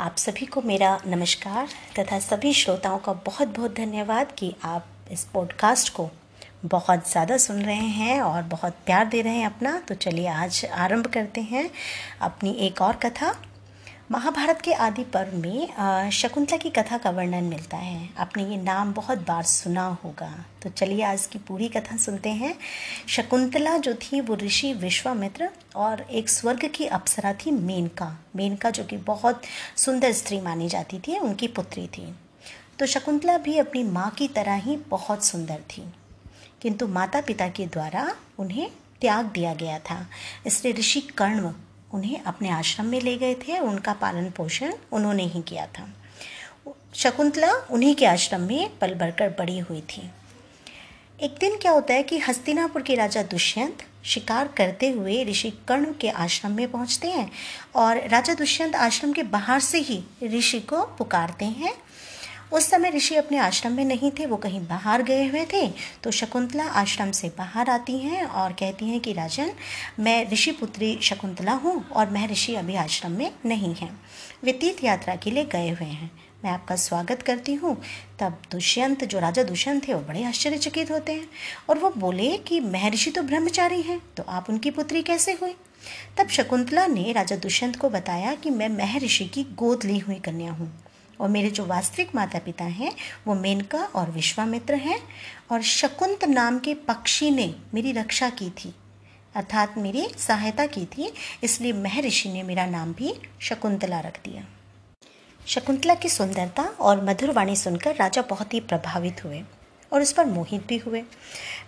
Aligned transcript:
आप 0.00 0.16
सभी 0.16 0.46
को 0.46 0.60
मेरा 0.62 1.00
नमस्कार 1.06 1.68
तथा 1.98 2.18
सभी 2.18 2.52
श्रोताओं 2.52 2.98
का 2.98 3.12
बहुत 3.12 3.48
बहुत 3.48 3.74
धन्यवाद 3.74 4.32
कि 4.32 4.54
आप 4.64 4.86
इस 5.12 5.24
पॉडकास्ट 5.24 5.92
को 5.94 6.08
बहुत 6.64 7.10
ज़्यादा 7.10 7.36
सुन 7.36 7.62
रहे 7.62 7.86
हैं 7.96 8.20
और 8.20 8.42
बहुत 8.42 8.76
प्यार 8.86 9.06
दे 9.06 9.22
रहे 9.22 9.36
हैं 9.36 9.46
अपना। 9.46 9.78
तो 9.88 9.94
चलिए 9.94 10.26
आज 10.28 10.64
आरंभ 10.64 11.06
करते 11.06 11.40
हैं 11.40 11.70
अपनी 12.20 12.50
एक 12.50 12.82
और 12.82 12.96
कथा। 12.96 13.34
महाभारत 14.10 14.60
के 14.60 14.72
आदि 14.72 15.04
पर्व 15.04 15.36
में 15.36 16.10
शकुंतला 16.10 16.56
की 16.56 16.70
कथा 16.70 16.98
का 16.98 17.10
वर्णन 17.10 17.44
मिलता 17.44 17.76
है। 17.76 18.10
आपने 18.18 18.44
ये 18.44 18.56
नाम 18.56 18.92
बहुत 18.92 19.18
बार 19.18 19.42
सुना 19.42 19.98
होगा। 20.04 20.44
तो 20.62 20.70
चलिए 20.70 21.02
आज 21.02 21.26
की 21.26 21.38
पूरी 21.38 21.68
कथा 21.68 21.96
सुनते 21.96 22.30
हैं। 22.30 22.54
शकुंतला 23.08 23.78
जो 23.78 23.94
थी, 23.94 24.20
वो 24.20 24.36
ऋषि 24.36 24.72
विश्वामित्र 24.72 25.50
और 25.76 26.00
एक 26.00 26.28
स्वर्ग 26.28 26.68
की 26.68 26.86
अप्सरा 26.86 27.32
थी 27.32 27.50
मेनका। 27.50 28.24
मेनका 28.36 28.70
जो 28.70 28.84
कि 28.84 28.96
बहुत 28.96 29.42
सुंदर 29.76 30.12
स्त्री 30.12 30.40
मानी 30.40 30.68
जाती 30.68 30.98
थी, 30.98 31.18
उनकी 31.18 31.48
पुत्री 31.48 31.86
थी। 31.86 32.14
तो 32.78 32.86
शकुंतला 32.86 33.38
भी 33.38 33.58
अपनी 33.58 33.84
माँ 33.84 34.10
की 34.10 34.28
तरह 34.28 34.54
ही 34.54 34.76
बहुत 34.76 35.24
सुंदर 35.24 35.56
थी। 35.56 35.92
किंतु 36.62 36.88
माता 36.88 37.20
पिता 37.20 37.48
के 37.48 37.66
द्वारा 37.66 38.16
उन्हें 38.38 38.70
त्याग 39.00 39.26
दिया 39.26 39.54
गया 39.54 39.78
था। 39.78 40.06
इसलिए 40.46 40.74
ऋषि 40.74 41.00
कर्ण 41.00 41.52
उन्हें 41.94 42.22
अपने 42.22 42.50
आश्रम 42.50 42.86
में 42.86 43.00
ले 43.00 43.16
गए 43.16 43.34
थे, 43.34 43.58
उनका 43.58 43.92
पालन 43.92 44.30
पोषण 44.30 44.72
उन्होंने 44.92 45.22
ही 45.22 45.42
किया 45.42 45.66
था। 45.66 45.88
शकुंतला 46.94 47.52
उन्हीं 47.70 47.94
के 47.94 48.06
आश्रम 48.06 48.40
में 48.40 48.78
पल 48.78 48.94
भरकर 48.94 49.28
बड़ी 49.28 49.58
हुई 49.58 49.80
थी। 49.80 50.10
एक 51.22 51.36
दिन 51.40 51.56
क्या 51.56 51.72
होता 51.72 51.94
है 51.94 52.02
कि 52.02 52.18
हस्तिनापुर 52.18 52.82
के 52.82 52.94
राजा 52.94 53.22
दुष्यंत 53.22 53.78
शिकार 54.04 54.48
करते 54.48 54.90
हुए 54.90 55.24
ऋषि 55.24 55.50
कर्ण 55.68 55.92
के 55.92 56.08
आश्रम 56.08 56.50
में 56.50 56.70
पहुँचते 56.70 57.10
हैं 57.10 57.30
और 57.74 58.08
राजा 58.08 58.34
दुष्यंत 58.34 58.76
आश्रम 58.76 59.12
के 59.12 59.22
बाहर 59.22 59.60
से 59.60 59.78
ही 59.78 60.04
ऋषि 60.24 60.60
को 60.60 60.82
पुकारते 60.82 61.44
हैं। 61.44 61.74
उस 62.52 62.70
समय 62.70 62.90
ऋषि 62.90 63.14
अपने 63.14 63.38
आश्रम 63.38 63.72
में 63.72 63.84
नहीं 63.84 64.10
थे, 64.10 64.26
वो 64.26 64.36
कहीं 64.36 64.60
बाहर 64.60 65.02
गए 65.02 65.26
हुए 65.26 65.44
थे। 65.44 65.70
तो 66.02 66.10
शकुंतला 66.10 66.64
आश्रम 66.64 67.10
से 67.10 67.28
बाहर 67.28 67.70
आती 67.70 67.98
हैं 67.98 68.24
और 68.24 68.52
कहती 68.52 68.84
हैं 68.84 69.00
कि, 69.00 69.12
राजन, 69.12 69.52
मैं 70.00 70.30
ऋषि 70.30 70.52
पुत्री 70.52 70.98
शकुंतला 71.02 71.52
हूँ 71.52 71.88
और 71.88 72.10
मैं 72.10 72.28
ऋषि 72.28 72.54
अभी 72.54 72.74
आश्रम 72.74 73.10
में 73.10 73.32
नहीं 73.46 73.74
हैं। 73.74 74.00
वे 74.44 74.52
तीर्थ 74.52 74.84
यात्रा 74.84 75.16
के 75.16 75.30
लिए 75.30 75.44
गए 75.44 75.70
हुए 75.70 75.88
हैं। 75.88 76.10
मैं 76.44 76.50
आपका 76.50 76.76
स्वागत 76.76 77.22
करती 77.22 77.54
हूँ। 77.54 77.82
तब 78.18 78.42
दुष्यंत, 78.52 79.04
जो 79.04 79.18
राजा 79.18 79.42
दुष्यंत 79.42 79.88
थे, 79.88 79.94
वो 79.94 80.00
बड़े 80.00 80.24
आश्चर्यचकित 80.24 80.90
होते 80.90 81.12
हैं 81.12 81.28
और 81.70 81.78
वो 81.78 81.90
बोले 81.96 82.36
कि, 82.36 82.60
महर्षि 82.60 83.10
तो 83.10 83.22
ब्रह्मचारी 83.22 83.82
हैं 83.82 84.00
तो 84.16 84.22
आप 84.28 84.50
उनकी 84.50 84.70
पुत्री 84.70 85.02
कैसे 85.02 85.32
हुई? 85.32 85.54
तब 86.18 86.28
शकुंतला 86.28 86.86
ने 86.86 87.12
राजा 87.12 87.36
दुष्यंत 87.36 87.76
को 87.76 87.88
बताया 87.90 88.34
कि, 88.34 88.50
मैं 88.50 88.68
महर्षि 88.68 89.24
की 89.24 89.42
गोद 89.42 89.84
ली 89.84 89.98
हुई 89.98 90.14
कन्या 90.14 90.52
हूँ। 90.52 90.87
और 91.20 91.28
मेरे 91.28 91.50
जो 91.50 91.64
वास्तविक 91.66 92.14
माता 92.14 92.38
पिता 92.38 92.64
हैं, 92.64 92.92
वो 93.26 93.34
मेनका 93.36 93.82
और 93.86 94.10
विश्वामित्र 94.10 94.74
हैं 94.76 94.98
और 95.50 95.62
शकुंत 95.64 96.24
नाम 96.26 96.58
के 96.58 96.74
पक्षी 96.88 97.30
ने 97.30 97.54
मेरी 97.74 97.92
रक्षा 97.92 98.28
की 98.30 98.50
थी, 98.50 98.74
अर्थात 99.34 99.78
मेरी 99.78 100.06
सहायता 100.18 100.66
की 100.66 100.84
थी, 100.86 101.12
इसलिए 101.44 101.72
महर्षि 101.74 102.28
ने 102.28 102.42
मेरा 102.42 102.66
नाम 102.68 102.92
भी 102.92 103.14
शकुंतला 103.40 104.00
रख 104.00 104.20
दिया। 104.24 104.44
शकुंतला 105.40 105.94
की 105.94 106.08
सुंदरता 106.08 106.62
और 106.62 107.04
मधुर 107.04 107.30
वाणी 107.32 107.56
सुनकर 107.56 107.94
राजा 107.96 108.22
बहुत 108.30 108.54
ही 108.54 108.60
प्रभावित 108.62 109.24
हुए 109.24 109.42
और 109.92 110.02
उस 110.02 110.12
पर 110.12 110.26
मोहित 110.26 110.66
भी 110.68 110.76
हुए। 110.78 111.00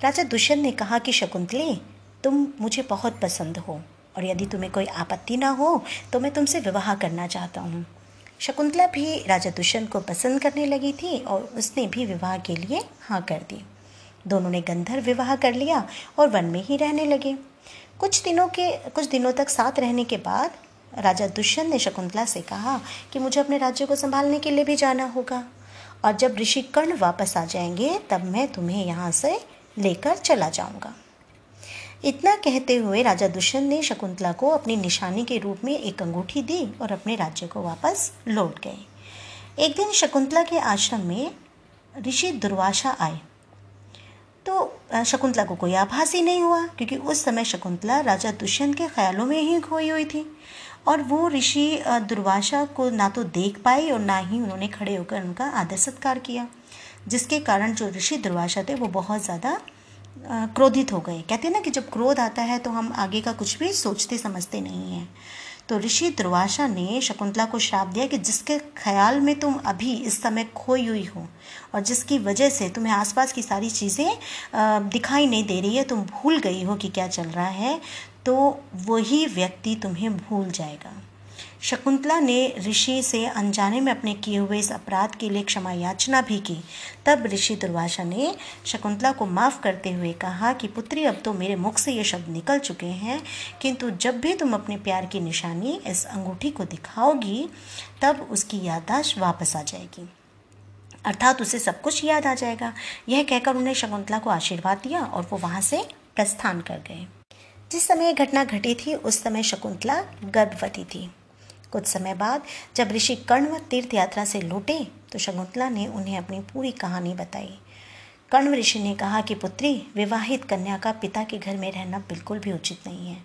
राजा 0.02 0.22
दुष्यंत 0.24 0.62
ने 0.62 0.72
कहा 0.72 0.98
कि 0.98 1.12
शकुंतले, 1.12 1.74
तुम 2.24 2.46
मुझे 2.60 2.82
बहुत 2.82 3.20
पसंद 3.20 3.58
हो 3.58 3.80
और 4.16 4.24
यदि 4.24 4.46
तुम्हें 4.46 4.70
कोई 4.72 4.86
आपत्ति 4.86 5.36
ना 5.36 5.48
हो 5.50 5.82
तो 6.12 6.20
मैं 6.20 6.32
तुमसे 6.32 6.60
विवाह 6.60 6.94
करना 6.96 7.26
चाहता 7.26 7.60
हूँ। 7.60 7.84
शकुंतला 8.40 8.86
भी 8.86 9.24
राजा 9.26 9.50
दुष्यंत 9.50 9.90
को 9.90 10.00
पसंद 10.00 10.40
करने 10.42 10.64
लगी 10.66 10.92
थी 10.92 11.18
और 11.18 11.42
उसने 11.56 11.86
भी 11.86 12.04
विवाह 12.06 12.36
के 12.38 12.56
लिए 12.56 12.84
हाँ 13.00 13.20
कर 13.22 13.42
दी। 13.48 13.64
दोनों 14.26 14.50
ने 14.50 14.60
गंधर्व 14.60 15.04
विवाह 15.04 15.34
कर 15.36 15.54
लिया 15.54 15.86
और 16.18 16.28
वन 16.28 16.44
में 16.44 16.62
ही 16.64 16.76
रहने 16.76 17.04
लगे। 17.04 17.32
कुछ 17.98 18.22
दिनों 18.22 18.46
के, 18.48 18.70
कुछ 18.88 19.08
दिनों 19.08 19.32
तक 19.32 19.48
साथ 19.48 19.78
रहने 19.78 20.04
के 20.04 20.16
बाद 20.16 20.50
राजा 20.98 21.26
दुष्यंत 21.26 21.70
ने 21.70 21.78
शकुंतला 21.78 22.24
से 22.24 22.40
कहा 22.40 22.80
कि 23.12 23.18
मुझे 23.18 23.40
अपने 23.40 23.58
राज्य 23.58 23.86
को 23.86 23.96
संभालने 23.96 24.38
के 24.38 24.50
लिए 24.50 24.64
भी 24.64 24.76
जाना 24.76 25.04
होगा 25.04 25.44
और 26.04 26.16
जब 26.16 26.36
ऋषि 26.38 26.62
कर्ण 26.62 26.96
वापस 26.98 27.36
आ 27.36 27.44
जाएँगे 27.44 27.98
तब 28.10 28.24
मैं 28.24 28.48
तुम्हें 28.52 28.84
यहाँ 28.86 29.10
से 29.10 29.38
लेकर 29.78 30.16
चला 30.16 30.48
जाऊँगा। 30.48 30.94
इतना 32.04 32.34
कहते 32.36 32.76
हुए 32.76 33.02
राजा 33.02 33.26
दुष्यंत 33.28 33.68
ने 33.68 33.82
शकुंतला 33.82 34.32
को 34.32 34.48
अपनी 34.48 34.76
निशानी 34.76 35.24
के 35.24 35.38
रूप 35.38 35.64
में 35.64 35.72
एक 35.72 36.02
अंगूठी 36.02 36.42
दी 36.42 36.66
और 36.82 36.92
अपने 36.92 37.16
राज्य 37.16 37.46
को 37.46 37.62
वापस 37.62 38.10
लौट 38.28 38.58
गए। 38.58 38.78
एक 39.58 39.76
दिन 39.76 39.90
शकुंतला 39.92 40.42
के 40.42 40.58
आश्रम 40.58 41.00
में 41.00 41.30
ऋषि 42.06 42.30
दुर्वासा 42.32 42.90
आए। 43.00 43.20
तो 44.46 45.02
शकुंतला 45.06 45.44
को 45.44 45.54
कोई 45.54 45.74
आभास 45.74 46.14
ही 46.14 46.22
नहीं 46.22 46.42
हुआ, 46.42 46.66
क्योंकि 46.66 46.96
उस 46.96 47.24
समय 47.24 47.44
शकुंतला 47.44 48.00
राजा 48.00 48.30
दुष्यंत 48.32 48.74
के 48.74 48.86
ख्यालों 48.88 49.26
में 49.26 49.40
ही 49.40 49.60
खोई 49.60 49.88
हुई 49.88 50.04
थी। 50.04 50.24
और 50.88 51.02
वो 51.02 51.28
ऋषि 51.28 51.82
दुर्वासा 51.86 52.64
को 52.66 52.88
ना 52.90 53.08
तो 53.08 53.24
देख 53.24 53.58
पाई 53.58 53.90
और 53.90 53.98
ना 54.00 54.16
ही 54.18 54.40
उन्होंने 54.40 54.68
खड़े 54.68 54.96
होकर 54.96 55.22
उनका 55.22 55.44
आदर 55.52 55.76
सत्कार 55.76 56.18
किया, 56.18 56.46
जिसके 57.08 57.40
कारण 57.40 57.74
जो 57.74 57.88
ऋषि 57.88 58.16
दुर्वासा 58.18 58.62
थे 58.62 58.74
वो 58.74 58.86
बहुत 58.88 59.24
ज़्यादा 59.24 59.60
क्रोधित 60.16 60.92
हो 60.92 60.98
गए। 61.00 61.20
कहते 61.20 61.46
हैं 61.46 61.52
ना 61.54 61.60
कि 61.60 61.70
जब 61.70 61.88
क्रोध 61.90 62.20
आता 62.20 62.42
है 62.42 62.58
तो 62.58 62.70
हम 62.70 62.92
आगे 62.96 63.20
का 63.20 63.32
कुछ 63.34 63.58
भी 63.58 63.72
सोचते 63.74 64.18
समझते 64.18 64.60
नहीं 64.60 64.92
हैं। 64.92 65.08
तो 65.68 65.78
ऋषि 65.78 66.08
दुर्वासा 66.10 66.66
ने 66.68 67.00
शकुंतला 67.00 67.44
को 67.44 67.58
श्राप 67.58 67.88
दिया 67.88 68.06
कि 68.06 68.18
जिसके 68.18 68.58
ख्याल 68.76 69.20
में 69.20 69.38
तुम 69.40 69.54
अभी 69.66 69.92
इस 69.94 70.20
समय 70.22 70.44
खोई 70.56 70.86
हुई 70.86 71.04
हो 71.06 71.26
और 71.74 71.80
जिसकी 71.80 72.18
वजह 72.18 72.48
से 72.50 72.68
तुम्हें 72.68 72.92
आसपास 72.92 73.32
की 73.32 73.42
सारी 73.42 73.70
चीज़ें 73.70 74.88
दिखाई 74.88 75.26
नहीं 75.26 75.44
दे 75.44 75.60
रही 75.60 75.76
है, 75.76 75.84
तुम 75.84 76.02
भूल 76.02 76.38
गई 76.38 76.62
हो 76.64 76.76
कि 76.76 76.88
क्या 76.88 77.06
चल 77.08 77.28
रहा 77.28 77.46
है 77.46 77.80
तो 78.26 78.34
वही 78.86 79.24
व्यक्ति 79.26 79.74
तुम्हें 79.82 80.16
भूल 80.18 80.50
जाएगा। 80.50 80.92
शकुंतला 81.62 82.20
ने 82.20 82.54
ऋषि 82.58 83.02
से 83.02 83.26
अनजाने 83.26 83.80
में 83.80 83.92
अपने 83.92 84.14
किए 84.14 84.38
हुए 84.38 84.58
इस 84.58 84.72
अपराध 84.72 85.14
के 85.14 85.30
लिए 85.30 85.42
क्षमा 85.42 85.72
याचना 85.72 86.22
भी 86.22 86.38
की। 86.38 86.56
तब 87.06 87.26
ऋषि 87.26 87.56
दुर्वासा 87.56 88.04
ने 88.04 88.36
शकुंतला 88.66 89.12
को 89.12 89.26
माफ़ 89.26 89.60
करते 89.60 89.90
हुए 89.90 90.12
कहा 90.12 90.52
कि, 90.52 90.68
पुत्री, 90.68 91.04
अब 91.04 91.22
तो 91.24 91.32
मेरे 91.32 91.56
मुख 91.56 91.78
से 91.78 91.92
ये 91.92 92.04
शब्द 92.04 92.28
निकल 92.28 92.58
चुके 92.58 92.86
हैं। 92.86 93.22
किंतु 93.62 93.90
जब 93.90 94.20
भी 94.20 94.34
तुम 94.34 94.54
अपने 94.54 94.76
प्यार 94.76 95.06
की 95.06 95.20
निशानी 95.20 95.80
इस 95.86 96.04
अंगूठी 96.04 96.50
को 96.50 96.64
दिखाओगी, 96.64 97.48
तब 98.02 98.28
उसकी 98.30 98.64
याददाश्त 98.64 99.18
वापस 99.18 99.56
आ 99.56 99.62
जाएगी। 99.62 100.08
अर्थात 101.04 101.42
उसे 101.42 101.58
सब 101.58 101.80
कुछ 101.80 102.04
याद 102.04 102.26
आ 102.26 102.34
जाएगा। 102.34 102.72
यह 103.08 103.22
कहकर 103.22 103.56
उन्हें 103.56 103.74
शकुंतला 103.74 104.18
को 104.18 104.30
आशीर्वाद 104.30 104.78
दिया 104.78 105.04
और 105.04 105.28
वो 105.30 105.38
वहाँ 105.38 105.60
से 105.60 105.88
प्रस्थान 106.16 106.60
कर 106.60 106.76
गए। 106.76 107.06
जिस 107.72 107.88
समय 107.88 108.12
घटना 108.12 108.44
घटी 108.44 108.74
थी, 108.74 108.94
उस 108.94 109.22
समय 109.22 109.42
शकुंतला 109.42 110.02
गर्भवती 110.24 110.84
थी। 110.84 111.10
कुछ 111.72 111.86
समय 111.86 112.14
बाद 112.14 112.42
जब 112.76 112.92
ऋषि 112.92 113.16
कण्व 113.28 113.58
तीर्थ 113.70 113.94
यात्रा 113.94 114.24
से 114.24 114.40
लौटे 114.40 114.84
तो 115.12 115.18
शकुंतला 115.18 115.68
ने 115.68 115.86
उन्हें 115.86 116.16
अपनी 116.18 116.40
पूरी 116.52 116.72
कहानी 116.72 117.14
बताई। 117.14 117.58
कण्व 118.32 118.54
ऋषि 118.54 118.78
ने 118.78 118.94
कहा 118.94 119.20
कि, 119.20 119.34
पुत्री, 119.34 119.72
विवाहित 119.94 120.44
कन्या 120.44 120.76
का 120.78 120.92
पिता 120.92 121.22
के 121.24 121.38
घर 121.38 121.56
में 121.56 121.70
रहना 121.72 121.98
बिल्कुल 121.98 122.38
भी 122.38 122.52
उचित 122.52 122.86
नहीं 122.86 123.08
है। 123.08 123.16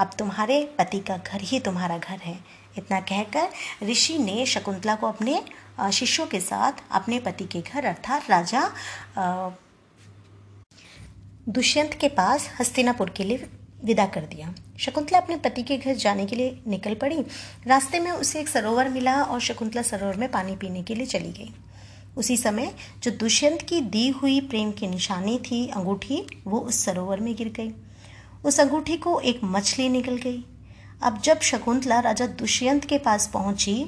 अब 0.00 0.10
तुम्हारे 0.18 0.62
पति 0.78 1.00
का 1.00 1.16
घर 1.16 1.40
ही 1.40 1.60
तुम्हारा 1.60 1.98
घर 1.98 2.18
है। 2.18 2.38
इतना 2.78 3.00
कहकर 3.00 3.86
ऋषि 3.86 4.18
ने 4.18 4.46
शकुंतला 4.46 4.94
को 4.94 5.06
अपने 5.06 5.42
शिष्यों 5.92 6.26
के 6.26 6.40
साथ 6.40 6.82
अपने 6.90 7.18
पति 7.20 7.44
के 7.44 7.60
घर, 7.62 7.84
अर्थात 7.84 8.30
राजा 8.30 8.70
दुष्यंत 11.48 11.94
के 11.94 12.08
पास 12.08 12.48
हस्तिनापुर 12.60 13.10
के 13.10 13.24
लिए 13.24 13.48
विदा 13.84 14.06
कर 14.06 14.20
दिया। 14.24 14.54
शकुंतला 14.78 15.18
अपने 15.18 15.36
पति 15.36 15.62
के 15.62 15.76
घर 15.76 15.94
जाने 15.94 16.26
के 16.26 16.36
लिए 16.36 16.58
निकल 16.66 16.94
पड़ी। 16.94 17.18
रास्ते 17.66 18.00
में 18.00 18.10
उसे 18.10 18.40
एक 18.40 18.48
सरोवर 18.48 18.88
मिला 18.88 19.22
और 19.22 19.40
शकुंतला 19.40 19.82
सरोवर 19.82 20.16
में 20.16 20.30
पानी 20.30 20.56
पीने 20.56 20.82
के 20.82 20.94
लिए 20.94 21.06
चली 21.06 21.32
गई। 21.32 21.54
उसी 22.16 22.36
समय 22.36 22.74
जो 23.02 23.10
दुष्यंत 23.10 23.62
की 23.62 23.80
दी 23.80 24.08
हुई 24.10 24.40
प्रेम 24.40 24.70
की 24.70 24.86
निशानी 24.86 25.38
थी, 25.40 25.66
अंगूठी, 25.68 26.22
वो 26.46 26.58
उस 26.58 26.84
सरोवर 26.84 27.20
में 27.20 27.34
गिर 27.36 27.48
गई। 27.48 27.72
उस 28.44 28.60
अंगूठी 28.60 28.96
को 28.96 29.18
एक 29.20 29.40
मछली 29.44 29.88
निकल 29.88 30.16
गई। 30.16 30.44
अब 31.02 31.20
जब 31.20 31.40
शकुंतला 31.40 32.00
राजा 32.00 32.26
दुष्यंत 32.26 32.84
के 32.84 32.98
पास 32.98 33.26
पहुँची 33.26 33.84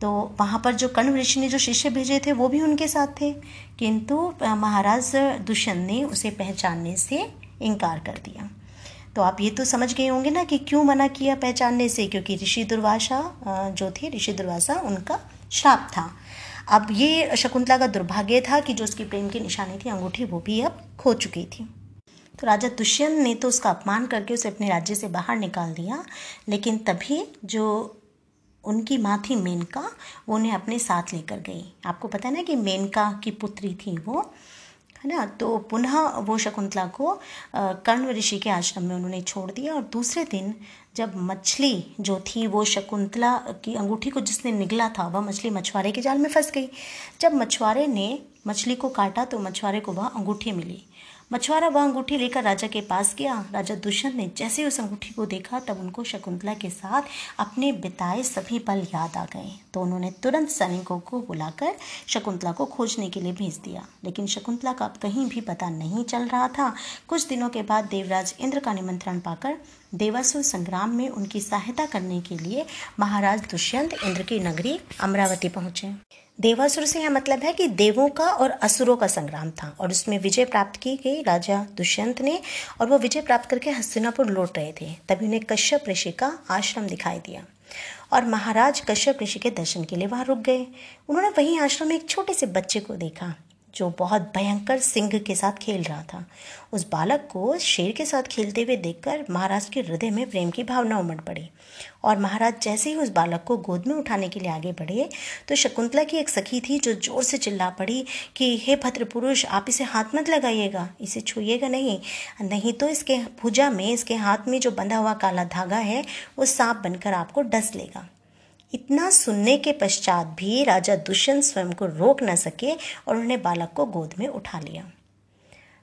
तो 0.00 0.10
वहाँ 0.40 0.60
पर 0.64 0.74
जो 0.74 0.88
कर्ण 0.88 1.16
ऋषि 1.16 1.40
ने 1.40 1.48
जो 1.48 1.58
शिष्य 1.58 1.90
भेजे 1.90 2.18
थे, 2.18 2.32
वो 2.32 2.48
भी 2.48 2.60
उनके 2.60 2.88
साथ 2.88 3.20
थे। 3.20 3.32
किंतु 3.78 4.34
महाराज 4.42 5.12
दुष्यंत 5.46 5.86
ने 5.86 6.02
उसे 6.04 6.30
पहचानने 6.30 6.96
से 6.96 7.26
इनकार 7.62 7.98
कर 7.98 8.20
दिया। 8.24 8.50
तो 9.16 9.22
आप 9.22 9.40
ये 9.40 9.50
तो 9.50 9.64
समझ 9.64 9.92
गए 9.94 10.06
होंगे 10.06 10.30
ना 10.30 10.42
कि 10.44 10.58
क्यों 10.60 10.82
मना 10.84 11.06
किया 11.08 11.34
पहचानने 11.36 11.88
से, 11.88 12.06
क्योंकि 12.06 12.34
ऋषि 12.36 12.64
दुर्वासा 12.64 13.20
जो 13.70 13.90
थे, 13.92 14.08
ऋषि 14.16 14.32
दुर्वासा, 14.32 14.74
उनका 14.80 15.18
श्राप 15.52 15.88
था। 15.92 16.10
अब 16.68 16.88
ये 16.92 17.36
शकुंतला 17.36 17.78
का 17.78 17.86
दुर्भाग्य 17.86 18.40
था 18.40 18.58
कि 18.60 18.74
जो 18.74 18.84
उसकी 18.84 19.04
प्रेम 19.04 19.28
की 19.28 19.40
निशानी 19.40 19.78
थी, 19.78 19.90
अंगूठी, 19.90 20.24
वो 20.24 20.40
भी 20.40 20.60
अब 20.60 20.82
खो 20.98 21.14
चुकी 21.14 21.44
थी। 21.44 21.68
तो 22.38 22.46
राजा 22.46 22.68
दुष्यंत 22.68 23.18
ने 23.18 23.34
तो 23.34 23.48
उसका 23.48 23.70
अपमान 23.70 24.06
करके 24.06 24.34
उसे 24.34 24.48
अपने 24.48 24.68
राज्य 24.68 24.94
से 24.94 25.08
बाहर 25.08 25.36
निकाल 25.38 25.72
दिया, 25.74 26.02
लेकिन 26.48 26.78
तभी 26.78 27.22
जो 27.44 27.66
उनकी 28.64 28.98
माँ 28.98 29.22
थी 29.28 29.36
मेनका, 29.36 29.80
वो 30.28 30.34
उन्हें 30.34 30.52
अपने 30.52 30.78
साथ 30.78 31.12
लेकर 31.12 31.38
गई। 31.38 31.64
आपको 31.86 32.08
पता 32.08 32.28
है 32.28 32.34
ना 32.34 32.42
कि 32.42 32.56
मेनका 32.58 33.10
की 33.24 33.30
पुत्री 33.32 33.74
थी 33.76 33.96
वो 33.98 34.30
है 35.06 35.16
ना? 35.16 35.24
तो 35.26 35.56
पुनः 35.70 35.98
वो 36.18 36.36
शकुंतला 36.38 36.86
को 36.86 37.18
कर्ण 37.56 38.12
ऋषि 38.12 38.38
के 38.38 38.50
आश्रम 38.50 38.84
में 38.84 38.94
उन्होंने 38.96 39.20
छोड़ 39.22 39.50
दिया 39.50 39.74
और 39.74 39.82
दूसरे 39.92 40.24
दिन 40.24 40.54
जब 40.96 41.12
मछली 41.16 41.94
जो 42.00 42.18
थी 42.26 42.46
वो 42.46 42.64
शकुंतला 42.64 43.36
की 43.64 43.74
अंगूठी 43.74 44.10
को 44.10 44.20
जिसने 44.20 44.52
निगला 44.52 44.88
था, 44.88 45.06
वह 45.06 45.20
मछली 45.20 45.50
मछुआरे 45.50 45.92
के 45.92 46.00
जाल 46.00 46.18
में 46.18 46.28
फंस 46.30 46.50
गई। 46.50 46.68
जब 47.20 47.34
मछुआरे 47.34 47.86
ने 47.86 48.18
मछली 48.46 48.74
को 48.74 48.88
काटा 48.88 49.24
तो 49.24 49.38
मछुआरे 49.38 49.80
को 49.80 49.92
वह 49.92 50.06
अंगूठी 50.06 50.52
मिली। 50.52 50.82
मछुआरा 51.32 51.68
वह 51.68 51.82
अंगूठी 51.82 52.16
लेकर 52.16 52.42
राजा 52.42 52.66
के 52.66 52.80
पास 52.80 53.14
गया। 53.18 53.44
राजा 53.52 53.74
दुष्यंत 53.74 54.14
ने 54.14 54.30
जैसे 54.36 54.64
उस 54.64 54.80
अंगूठी 54.80 55.10
को 55.10 55.26
देखा, 55.26 55.60
तब 55.60 55.80
उनको 55.80 56.04
शकुंतला 56.04 56.54
के 56.54 56.70
साथ 56.70 57.02
अपने 57.38 57.72
बिताए 57.72 58.22
सभी 58.22 58.58
पल 58.58 58.86
याद 58.94 59.16
आ 59.16 59.24
गए। 59.24 59.58
तो 59.74 59.82
उन्होंने 59.82 60.10
तुरंत 60.10 60.48
सैनिकों 60.48 61.00
को 61.00 61.20
बुलाकर 61.20 61.74
शकुंतला 62.06 62.52
को 62.52 62.66
खोजने 62.66 63.10
के 63.10 63.20
लिए 63.20 63.32
भेज 63.32 63.56
दिया। 63.56 63.86
लेकिन 64.04 64.26
शकुंतला 64.26 64.72
का 64.72 64.84
अब 64.84 64.96
कहीं 65.02 65.28
भी 65.28 65.40
पता 65.40 65.70
नहीं 65.70 66.04
चल 66.04 66.28
रहा 66.28 66.48
था। 66.48 66.74
कुछ 67.08 67.26
दिनों 67.26 67.48
के 67.48 67.62
बाद 67.62 67.84
देवराज 67.84 68.34
इंद्र 68.40 68.60
का 68.60 68.72
निमंत्रण 68.72 69.20
पाकर 69.20 69.58
देवासुर 69.96 70.42
संग्राम 70.42 70.90
में 70.90 71.08
उनकी 71.08 71.40
सहायता 71.40 71.84
करने 71.86 72.20
के 72.20 72.36
लिए 72.36 72.64
महाराज 73.00 73.42
दुष्यंत 73.50 73.92
इंद्र 74.04 74.22
की 74.22 74.38
नगरी 74.40 74.78
अमरावती 75.00 75.48
पहुँचे। 75.48 75.88
देवासुर 76.38 76.84
से 76.86 77.00
यह 77.00 77.10
मतलब 77.10 77.44
है 77.44 77.52
कि 77.52 77.68
देवों 77.68 78.08
का 78.08 78.24
और 78.24 78.50
असुरों 78.50 78.96
का 78.96 79.06
संग्राम 79.06 79.50
था 79.52 79.68
और 79.80 79.90
उसमें 79.90 80.18
विजय 80.18 80.44
प्राप्त 80.44 80.80
की 80.80 80.94
गई। 80.96 81.22
राजा 81.22 81.62
दुष्यंत 81.76 82.20
ने 82.20 82.38
और 82.80 82.90
वो 82.90 82.98
विजय 82.98 83.20
प्राप्त 83.20 83.50
करके 83.50 83.70
हस्तिनापुर 83.70 84.26
लौट 84.26 84.58
रहे 84.58 84.72
थे। 84.80 84.92
तभी 85.08 85.26
उन्हें 85.26 85.42
कश्यप 85.44 85.88
ऋषि 85.88 86.12
का 86.12 86.32
आश्रम 86.50 86.86
दिखाई 86.86 87.18
दिया 87.18 87.44
और 88.12 88.24
महाराज 88.26 88.80
कश्यप 88.80 89.22
ऋषि 89.22 89.38
के 89.38 89.50
दर्शन 89.52 89.84
के 89.84 89.96
लिए 89.96 90.06
वहाँ 90.06 90.24
रुक 90.24 90.38
गए। 90.40 90.66
उन्होंने 91.08 91.28
वहीं 91.28 91.58
आश्रम 91.60 91.88
में 91.88 91.96
एक 91.96 92.08
छोटे 92.08 92.34
से 92.34 92.46
बच्चे 92.46 92.80
को 92.80 92.96
देखा। 92.96 93.34
जो 93.76 93.88
बहुत 93.98 94.22
भयंकर 94.36 94.78
सिंह 94.80 95.18
के 95.18 95.34
साथ 95.34 95.58
खेल 95.62 95.82
रहा 95.82 96.02
था, 96.04 96.24
उस 96.72 96.86
बालक 96.88 97.28
को 97.30 97.56
शेर 97.58 97.92
के 97.92 98.04
साथ 98.06 98.22
खेलते 98.22 98.62
हुए 98.62 98.76
देखकर 98.76 99.24
महाराज 99.30 99.68
के 99.68 99.80
हृदय 99.80 100.10
में 100.10 100.28
प्रेम 100.30 100.50
की 100.50 100.62
भावना 100.64 100.98
उमड़ 100.98 101.16
पड़ी। 101.18 101.48
और 102.04 102.18
महाराज 102.18 102.54
जैसे 102.62 102.90
ही 102.90 102.96
उस 102.96 103.08
बालक 103.10 103.44
को 103.46 103.56
गोद 103.58 103.86
में 103.86 103.94
उठाने 103.94 104.28
के 104.28 104.40
लिए 104.40 104.50
आगे 104.50 104.72
बढ़े 104.72 105.08
तो 105.48 105.54
शकुंतला 105.56 106.02
की 106.04 106.16
एक 106.16 106.28
सखी 106.28 106.60
थी 106.60 106.78
जो 106.78 106.92
ज़ोर 106.94 107.22
से 107.24 107.38
चिल्ला 107.38 107.68
पड़ी 107.70 108.04
कि, 108.36 108.56
हे 108.58 108.76
भद्र 108.76 109.04
पुरुष 109.04 109.44
आप 109.46 109.66
इसे 109.68 109.84
हाथ 109.84 110.14
मत 110.14 110.28
लगाइएगा, 110.28 110.88
इसे 111.00 111.20
छूइएगा 111.20 111.68
नहीं। 111.68 111.98
नहीं 112.42 112.72
तो 112.72 112.88
इसके 112.88 113.18
भुजा 113.42 113.70
में, 113.70 113.88
इसके 113.92 114.14
हाथ 114.16 114.48
में 114.48 114.60
जो 114.60 114.70
बंधा 114.72 114.96
हुआ 114.96 115.14
काला 115.14 115.44
धागा 115.46 115.76
है, 115.78 116.04
वो 116.38 116.44
सांप 116.46 116.76
बनकर 116.84 117.12
आपको 117.14 117.42
डस 117.44 117.72
लेगा। 117.76 118.08
इतना 118.72 119.10
सुनने 119.10 119.56
के 119.56 119.72
पश्चात 119.72 120.26
भी 120.38 120.62
राजा 120.64 120.96
दुष्यंत 120.96 121.44
स्वयं 121.44 121.72
को 121.72 121.86
रोक 121.86 122.22
न 122.22 122.34
सके 122.36 122.72
और 122.72 123.14
उन्होंने 123.14 123.36
बालक 123.36 123.72
को 123.76 123.86
गोद 123.86 124.14
में 124.18 124.26
उठा 124.28 124.60
लिया। 124.60 124.90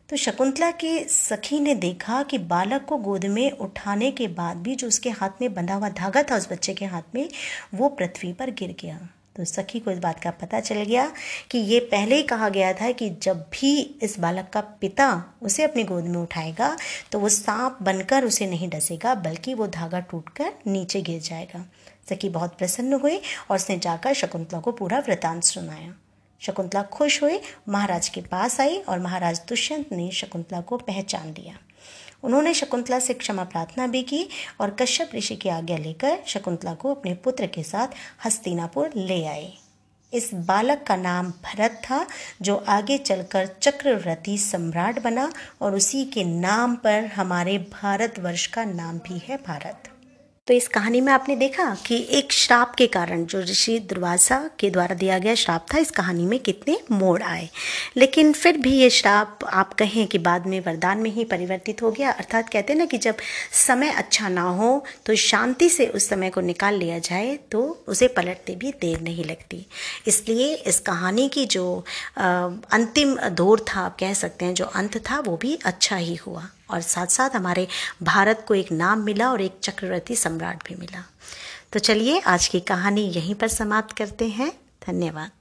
तो 0.09 0.17
शकुंतला 0.17 0.69
के 0.71 0.97
सखी 1.03 1.59
ने 1.59 1.75
देखा 1.75 2.21
कि 2.23 2.37
बालक 2.37 2.85
को 2.85 2.97
गोद 2.97 3.25
में 3.25 3.51
उठाने 3.51 4.11
के 4.11 4.27
बाद 4.29 4.57
भी 4.57 4.75
जो 4.75 4.87
उसके 4.87 5.09
हाथ 5.09 5.41
में 5.41 5.53
बंधा 5.53 5.75
हुआ 5.75 5.89
धागा 5.89 6.23
था, 6.23 6.37
उस 6.37 6.51
बच्चे 6.51 6.73
के 6.73 6.85
हाथ 6.85 7.15
में, 7.15 7.29
वो 7.73 7.89
पृथ्वी 7.89 8.31
पर 8.33 8.51
गिर 8.51 8.75
गया। 8.81 8.99
तो 9.35 9.45
सखी 9.45 9.79
को 9.79 9.91
इस 9.91 9.99
बात 9.99 10.19
का 10.19 10.31
पता 10.31 10.59
चल 10.59 10.81
गया 10.83 11.11
कि 11.51 11.57
ये 11.57 11.79
पहले 11.91 12.15
ही 12.15 12.23
कहा 12.23 12.49
गया 12.49 12.73
था 12.73 12.91
कि 12.91 13.09
जब 13.21 13.39
भी 13.53 13.71
इस 14.03 14.19
बालक 14.19 14.49
का 14.53 14.61
पिता 14.81 15.07
उसे 15.41 15.63
अपनी 15.63 15.83
गोद 15.83 16.03
में 16.03 16.19
उठाएगा 16.19 16.75
तो 17.11 17.19
वो 17.19 17.29
सांप 17.29 17.77
बनकर 17.81 18.25
उसे 18.25 18.47
नहीं 18.47 18.69
डसेगा, 18.69 19.15
बल्कि 19.15 19.53
वो 19.53 19.67
धागा 19.69 19.99
टूटकर 20.01 20.53
नीचे 20.67 21.01
गिर 21.01 21.21
जाएगा। 21.21 21.65
सखी 22.09 22.29
बहुत 22.29 22.57
प्रसन्न 22.57 22.93
हुई 22.93 23.17
और 23.51 23.55
उसने 23.55 23.77
जाकर 23.77 24.13
शकुंतला 24.13 24.59
को 24.59 24.71
पूरा 24.71 24.99
वृतांत 24.99 25.43
सुनाया। 25.43 25.93
शकुंतला 26.39 26.83
खुश 26.83 27.23
हुई, 27.23 27.39
महाराज 27.69 28.09
के 28.09 28.21
पास 28.21 28.59
आई 28.61 28.77
और 28.77 28.99
महाराज 28.99 29.41
दुष्यंत 29.49 29.91
ने 29.91 30.11
शकुंतला 30.11 30.61
को 30.61 30.77
पहचान 30.77 31.29
लिया 31.29 31.57
उन्होंने 32.23 32.53
शकुंतला 32.53 32.99
से 32.99 33.13
क्षमा 33.13 33.43
प्रार्थना 33.43 33.87
भी 33.87 34.03
की 34.03 34.29
और 34.61 34.69
कश्यप 34.69 35.09
ऋषि 35.15 35.35
की 35.35 35.49
आज्ञा 35.49 35.77
लेकर 35.77 36.17
शकुंतला 36.27 36.73
को 36.73 36.93
अपने 36.93 37.13
पुत्र 37.13 37.47
के 37.47 37.63
साथ 37.63 37.87
हस्तिनापुर 38.25 38.91
ले 38.95 39.25
आए। 39.25 39.53
इस 40.13 40.33
बालक 40.33 40.83
का 40.87 40.95
नाम 40.95 41.29
भरत 41.29 41.71
था, 41.71 42.07
जो 42.41 42.55
आगे 42.55 42.97
चलकर 42.97 43.47
चक्रवर्ती 43.61 44.37
सम्राट 44.37 45.03
बना 45.03 45.31
और 45.61 45.75
उसी 45.75 46.05
के 46.05 46.23
नाम 46.23 46.75
पर 46.75 47.05
हमारे 47.05 47.57
भारतवर्ष 47.57 48.47
का 48.47 48.63
नाम 48.63 48.97
भी 48.97 49.21
है 49.27 49.37
भारत। 49.37 49.92
तो 50.47 50.53
इस 50.53 50.67
कहानी 50.67 50.99
में 51.01 51.11
आपने 51.13 51.35
देखा 51.35 51.65
कि 51.85 51.97
एक 52.11 52.31
श्राप 52.33 52.73
के 52.75 52.85
कारण 52.87 53.23
जो 53.25 53.39
ऋषि 53.41 53.77
दुर्वासा 53.79 54.39
के 54.59 54.69
द्वारा 54.69 54.95
दिया 54.95 55.17
गया 55.19 55.35
श्राप 55.35 55.65
था, 55.73 55.77
इस 55.77 55.91
कहानी 55.91 56.25
में 56.25 56.39
कितने 56.39 56.77
मोड़ 56.91 57.21
आए। 57.23 57.47
लेकिन 57.97 58.31
फिर 58.33 58.57
भी 58.57 58.71
ये 58.71 58.89
श्राप 58.89 59.45
आप 59.45 59.73
कहें 59.73 60.05
कि 60.07 60.17
बाद 60.17 60.47
में 60.47 60.59
वरदान 60.59 60.97
में 60.97 61.09
ही 61.11 61.23
परिवर्तित 61.25 61.81
हो 61.81 61.91
गया। 61.91 62.11
अर्थात 62.11 62.49
कहते 62.49 62.73
हैं 62.73 62.79
ना 62.79 62.85
कि 62.85 62.97
जब 62.97 63.17
समय 63.57 63.91
अच्छा 63.91 64.29
ना 64.29 64.41
हो 64.41 64.83
तो 65.05 65.15
शांति 65.15 65.69
से 65.69 65.87
उस 65.87 66.07
समय 66.09 66.29
को 66.29 66.41
निकाल 66.41 66.75
लिया 66.75 66.97
जाए 66.99 67.35
तो 67.51 67.61
उसे 67.87 68.07
पलटते 68.07 68.55
भी 68.55 68.71
देर 68.81 68.99
नहीं 69.01 69.25
लगती। 69.25 69.65
इसलिए 70.07 70.53
इस 70.55 70.79
कहानी 70.81 71.29
की 71.29 71.45
जो 71.45 71.63
अंतिम 72.17 73.15
दौर 73.15 73.65
था, 73.69 73.81
आप 73.81 73.97
कह 73.99 74.13
सकते 74.13 74.45
हैं, 74.45 74.53
जो 74.53 74.65
अंत 74.65 74.97
था, 75.09 75.19
वो 75.19 75.37
भी 75.37 75.57
अच्छा 75.65 75.95
ही 75.95 76.15
हुआ। 76.15 76.47
और 76.69 76.81
साथ 76.81 77.07
साथ 77.07 77.29
हमारे 77.29 77.67
भारत 78.03 78.45
को 78.47 78.55
एक 78.55 78.71
नाम 78.71 78.99
मिला 78.99 79.31
और 79.31 79.41
एक 79.41 79.59
चक्रवर्ती 79.63 80.15
सम्राट 80.15 80.67
भी 80.67 80.75
मिला। 80.75 81.03
तो 81.73 81.79
चलिए 81.79 82.19
आज 82.19 82.47
की 82.47 82.59
कहानी 82.59 83.01
यहीं 83.01 83.35
पर 83.35 83.47
समाप्त 83.47 83.97
करते 83.97 84.27
हैं। 84.27 84.53
धन्यवाद। 84.87 85.31